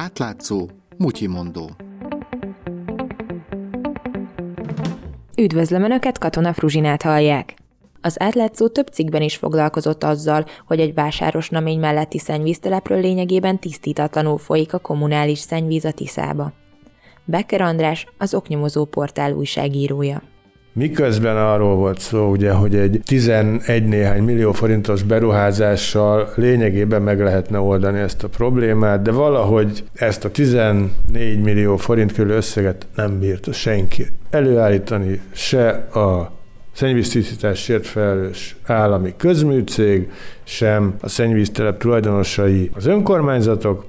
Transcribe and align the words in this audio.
átlátszó, 0.00 0.68
mutyimondó. 0.96 1.70
Üdvözlöm 5.36 5.82
Önöket, 5.82 6.18
Katona 6.18 6.52
Fruzsinát 6.52 7.02
hallják! 7.02 7.54
Az 8.00 8.20
átlátszó 8.20 8.68
több 8.68 8.86
cikkben 8.86 9.22
is 9.22 9.36
foglalkozott 9.36 10.04
azzal, 10.04 10.44
hogy 10.66 10.80
egy 10.80 10.94
vásáros 10.94 11.48
namény 11.48 11.78
melletti 11.78 12.18
szennyvíztelepről 12.18 13.00
lényegében 13.00 13.58
tisztítatlanul 13.58 14.38
folyik 14.38 14.72
a 14.72 14.78
kommunális 14.78 15.38
szennyvíz 15.38 15.84
a 15.84 15.92
Tiszába. 15.92 16.52
Becker 17.24 17.60
András, 17.60 18.06
az 18.18 18.34
oknyomozó 18.34 18.84
portál 18.84 19.32
újságírója. 19.32 20.22
Miközben 20.72 21.36
arról 21.36 21.74
volt 21.76 21.98
szó, 21.98 22.30
ugye, 22.30 22.52
hogy 22.52 22.74
egy 22.74 23.00
11 23.04 23.84
néhány 23.84 24.22
millió 24.22 24.52
forintos 24.52 25.02
beruházással 25.02 26.32
lényegében 26.34 27.02
meg 27.02 27.20
lehetne 27.20 27.58
oldani 27.58 27.98
ezt 27.98 28.22
a 28.24 28.28
problémát, 28.28 29.02
de 29.02 29.10
valahogy 29.10 29.84
ezt 29.94 30.24
a 30.24 30.30
14 30.30 30.88
millió 31.42 31.76
forint 31.76 32.12
körül 32.12 32.32
összeget 32.32 32.86
nem 32.94 33.18
bírta 33.18 33.52
senki 33.52 34.06
előállítani, 34.30 35.20
se 35.32 35.68
a 35.92 36.32
szennyvíztisztításért 36.72 37.86
felelős 37.86 38.56
állami 38.66 39.14
közműcég, 39.16 40.10
sem 40.44 40.94
a 41.00 41.08
szennyvíztelep 41.08 41.78
tulajdonosai 41.78 42.70
az 42.74 42.86
önkormányzatok, 42.86 43.84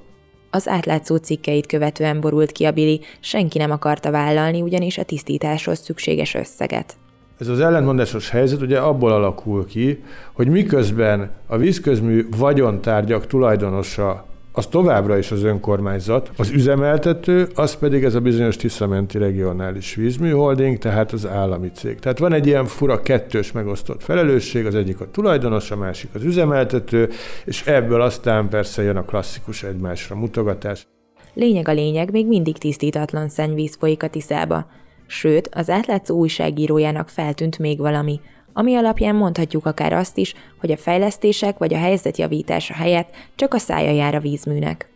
az 0.51 0.67
átlátszó 0.67 1.15
cikkeit 1.15 1.65
követően 1.65 2.19
borult 2.19 2.51
ki 2.51 2.65
a 2.65 2.71
Bili, 2.71 3.01
senki 3.19 3.57
nem 3.57 3.71
akarta 3.71 4.11
vállalni 4.11 4.61
ugyanis 4.61 4.97
a 4.97 5.03
tisztításhoz 5.03 5.79
szükséges 5.79 6.33
összeget. 6.33 6.95
Ez 7.39 7.47
az 7.47 7.59
ellentmondásos 7.59 8.29
helyzet 8.29 8.61
ugye 8.61 8.79
abból 8.79 9.11
alakul 9.11 9.65
ki, 9.65 10.03
hogy 10.33 10.47
miközben 10.47 11.31
a 11.47 11.57
vízközmű 11.57 12.27
vagyontárgyak 12.37 13.27
tulajdonosa 13.27 14.25
az 14.51 14.67
továbbra 14.67 15.17
is 15.17 15.31
az 15.31 15.43
önkormányzat, 15.43 16.31
az 16.37 16.49
üzemeltető, 16.49 17.47
az 17.55 17.75
pedig 17.75 18.03
ez 18.03 18.15
a 18.15 18.19
bizonyos 18.19 18.55
Tiszamenti 18.55 19.17
Regionális 19.17 19.95
Vízmű 19.95 20.31
Holding, 20.31 20.77
tehát 20.77 21.11
az 21.11 21.27
állami 21.27 21.71
cég. 21.71 21.99
Tehát 21.99 22.19
van 22.19 22.33
egy 22.33 22.47
ilyen 22.47 22.65
fura 22.65 23.01
kettős 23.01 23.51
megosztott 23.51 24.03
felelősség, 24.03 24.65
az 24.65 24.75
egyik 24.75 24.99
a 24.99 25.11
tulajdonos, 25.11 25.71
a 25.71 25.75
másik 25.75 26.09
az 26.13 26.23
üzemeltető, 26.23 27.09
és 27.45 27.65
ebből 27.65 28.01
aztán 28.01 28.49
persze 28.49 28.81
jön 28.81 28.97
a 28.97 29.05
klasszikus 29.05 29.63
egymásra 29.63 30.15
mutogatás. 30.15 30.87
Lényeg 31.33 31.67
a 31.67 31.73
lényeg, 31.73 32.11
még 32.11 32.27
mindig 32.27 32.57
tisztítatlan 32.57 33.29
szennyvíz 33.29 33.75
folyik 33.79 34.03
a 34.03 34.07
Tiszába. 34.07 34.65
Sőt, 35.07 35.49
az 35.53 35.69
átlátszó 35.69 36.17
újságírójának 36.17 37.09
feltűnt 37.09 37.59
még 37.59 37.77
valami– 37.77 38.19
ami 38.53 38.75
alapján 38.75 39.15
mondhatjuk 39.15 39.65
akár 39.65 39.93
azt 39.93 40.17
is, 40.17 40.33
hogy 40.59 40.71
a 40.71 40.77
fejlesztések 40.77 41.57
vagy 41.57 41.73
a 41.73 41.77
helyzet 41.77 42.17
javítása 42.17 42.73
helyett 42.73 43.09
csak 43.35 43.53
a 43.53 43.57
szája 43.57 43.91
jár 43.91 44.15
a 44.15 44.19
vízműnek. 44.19 44.89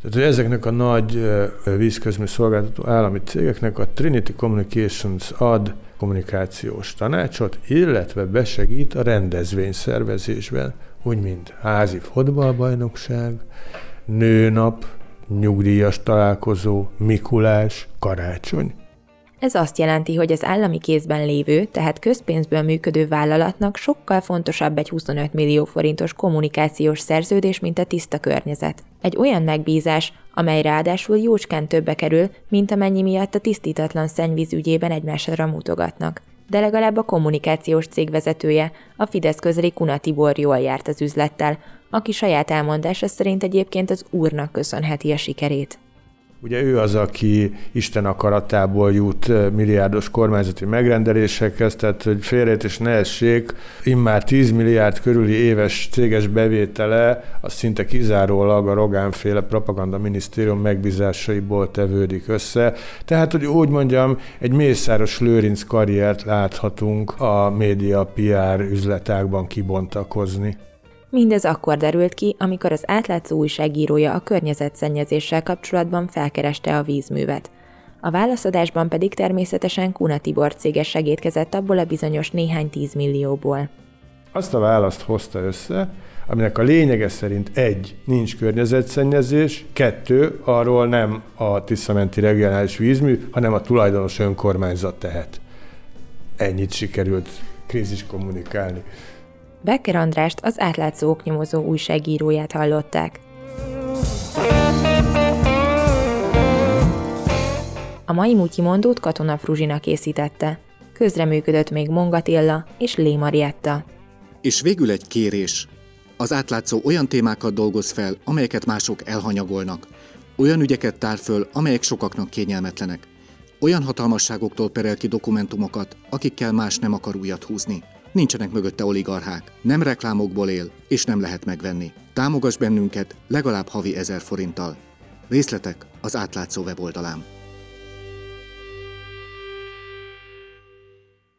Tehát, 0.00 0.16
hogy 0.16 0.22
ezeknek 0.22 0.66
a 0.66 0.70
nagy 0.70 1.30
vízközmű 1.76 2.26
szolgáltató 2.26 2.88
állami 2.88 3.20
cégeknek 3.24 3.78
a 3.78 3.88
Trinity 3.88 4.32
Communications 4.36 5.30
ad 5.30 5.74
kommunikációs 5.96 6.94
tanácsot, 6.94 7.58
illetve 7.66 8.24
besegít 8.24 8.94
a 8.94 9.02
rendezvény 9.02 9.72
szervezésben, 9.72 10.74
úgy 11.02 11.20
mint 11.20 11.54
házi 11.60 11.98
fotballbajnokság, 11.98 13.34
nőnap, 14.04 14.84
nyugdíjas 15.28 16.02
találkozó, 16.02 16.86
Mikulás, 16.96 17.88
karácsony. 17.98 18.74
Ez 19.38 19.54
azt 19.54 19.78
jelenti, 19.78 20.14
hogy 20.14 20.32
az 20.32 20.44
állami 20.44 20.78
kézben 20.78 21.26
lévő, 21.26 21.64
tehát 21.64 21.98
közpénzből 21.98 22.62
működő 22.62 23.08
vállalatnak 23.08 23.76
sokkal 23.76 24.20
fontosabb 24.20 24.78
egy 24.78 24.88
25 24.88 25.32
millió 25.32 25.64
forintos 25.64 26.12
kommunikációs 26.12 27.00
szerződés, 27.00 27.60
mint 27.60 27.78
a 27.78 27.84
tiszta 27.84 28.18
környezet. 28.18 28.82
Egy 29.00 29.16
olyan 29.16 29.42
megbízás, 29.42 30.12
amely 30.34 30.62
ráadásul 30.62 31.18
jócskán 31.18 31.68
többe 31.68 31.94
kerül, 31.94 32.30
mint 32.48 32.70
amennyi 32.70 33.02
miatt 33.02 33.34
a 33.34 33.38
tisztítatlan 33.38 34.08
szennyvíz 34.08 34.52
ügyében 34.52 34.90
egymásra 34.90 35.46
mutogatnak. 35.46 36.22
De 36.50 36.60
legalább 36.60 36.96
a 36.96 37.02
kommunikációs 37.02 37.86
cég 37.86 38.10
vezetője, 38.10 38.72
a 38.96 39.06
Fidesz 39.06 39.38
közeli 39.38 39.72
Kuna 39.72 39.98
Tibor 39.98 40.38
jól 40.38 40.58
járt 40.58 40.88
az 40.88 41.00
üzlettel, 41.00 41.58
aki 41.90 42.12
saját 42.12 42.50
elmondása 42.50 43.06
szerint 43.08 43.42
egyébként 43.42 43.90
az 43.90 44.04
úrnak 44.10 44.52
köszönheti 44.52 45.12
a 45.12 45.16
sikerét. 45.16 45.78
Ugye 46.40 46.62
ő 46.62 46.78
az, 46.78 46.94
aki 46.94 47.54
Isten 47.72 48.06
akaratából 48.06 48.92
jut 48.92 49.52
milliárdos 49.54 50.10
kormányzati 50.10 50.64
megrendelésekhez, 50.64 51.76
tehát 51.76 52.02
hogy 52.02 52.24
félrejét 52.24 52.78
ne 52.78 52.90
essék, 52.90 53.54
immár 53.84 54.24
10 54.24 54.50
milliárd 54.50 55.00
körüli 55.00 55.32
éves 55.32 55.88
céges 55.92 56.26
bevétele, 56.26 57.24
az 57.40 57.52
szinte 57.52 57.84
kizárólag 57.84 58.68
a 58.68 58.74
Rogánféle 58.74 59.40
propaganda 59.40 59.98
minisztérium 59.98 60.60
megbízásaiból 60.60 61.70
tevődik 61.70 62.28
össze. 62.28 62.74
Tehát, 63.04 63.32
hogy 63.32 63.46
úgy 63.46 63.68
mondjam, 63.68 64.18
egy 64.38 64.52
Mészáros 64.52 65.20
Lőrinc 65.20 65.62
karriert 65.62 66.22
láthatunk 66.22 67.20
a 67.20 67.54
média 67.56 68.04
PR 68.04 68.60
üzletákban 68.60 69.46
kibontakozni. 69.46 70.56
Mindez 71.10 71.44
akkor 71.44 71.76
derült 71.76 72.14
ki, 72.14 72.36
amikor 72.38 72.72
az 72.72 72.82
átlátszó 72.86 73.36
újságírója 73.36 74.12
a 74.12 74.20
környezetszennyezéssel 74.20 75.42
kapcsolatban 75.42 76.06
felkereste 76.08 76.76
a 76.76 76.82
vízművet. 76.82 77.50
A 78.00 78.10
válaszadásban 78.10 78.88
pedig 78.88 79.14
természetesen 79.14 79.92
Kuna 79.92 80.18
Tibor 80.18 80.54
cége 80.54 80.82
segítkezett 80.82 81.54
abból 81.54 81.78
a 81.78 81.84
bizonyos 81.84 82.30
néhány 82.30 82.70
tízmillióból. 82.70 83.68
Azt 84.32 84.54
a 84.54 84.58
választ 84.58 85.02
hozta 85.02 85.38
össze, 85.38 85.92
aminek 86.26 86.58
a 86.58 86.62
lényege 86.62 87.08
szerint 87.08 87.50
egy, 87.54 87.96
nincs 88.04 88.36
környezetszennyezés, 88.36 89.64
kettő, 89.72 90.40
arról 90.44 90.86
nem 90.86 91.22
a 91.34 91.64
Tiszamenti 91.64 92.20
regionális 92.20 92.76
vízmű, 92.76 93.28
hanem 93.30 93.52
a 93.52 93.60
tulajdonos 93.60 94.18
önkormányzat 94.18 94.98
tehet. 94.98 95.40
Ennyit 96.36 96.72
sikerült 96.72 97.28
krízis 97.66 98.06
kommunikálni. 98.06 98.82
Becker 99.60 99.96
Andrást, 99.96 100.40
az 100.42 100.60
átlátszó 100.60 101.10
oknyomozó 101.10 101.64
újságíróját 101.64 102.52
hallották. 102.52 103.20
A 108.04 108.12
mai 108.12 108.36
Mondót 108.56 109.00
Katona 109.00 109.38
Fruzsina 109.38 109.78
készítette. 109.78 110.58
Közreműködött 110.92 111.70
még 111.70 111.88
Mongatilla 111.88 112.64
és 112.78 112.96
Lé 112.96 113.16
Marietta. 113.16 113.84
És 114.40 114.60
végül 114.60 114.90
egy 114.90 115.06
kérés. 115.06 115.68
Az 116.16 116.32
átlátszó 116.32 116.80
olyan 116.84 117.08
témákat 117.08 117.54
dolgoz 117.54 117.90
fel, 117.90 118.16
amelyeket 118.24 118.66
mások 118.66 119.08
elhanyagolnak. 119.08 119.86
Olyan 120.36 120.60
ügyeket 120.60 120.98
tár 120.98 121.18
föl, 121.18 121.48
amelyek 121.52 121.82
sokaknak 121.82 122.30
kényelmetlenek. 122.30 123.08
Olyan 123.60 123.82
hatalmasságoktól 123.82 124.70
perel 124.70 124.96
ki 124.96 125.06
dokumentumokat, 125.06 125.96
akikkel 126.10 126.52
más 126.52 126.78
nem 126.78 126.92
akar 126.92 127.16
újat 127.16 127.44
húzni. 127.44 127.82
Nincsenek 128.12 128.50
mögötte 128.50 128.84
oligarchák, 128.84 129.52
nem 129.62 129.82
reklámokból 129.82 130.48
él, 130.48 130.70
és 130.88 131.04
nem 131.04 131.20
lehet 131.20 131.44
megvenni. 131.44 131.92
Támogass 132.12 132.56
bennünket 132.56 133.16
legalább 133.28 133.68
havi 133.68 133.96
ezer 133.96 134.20
forinttal. 134.20 134.76
Részletek 135.28 135.86
az 136.00 136.16
átlátszó 136.16 136.62
weboldalán. 136.62 137.24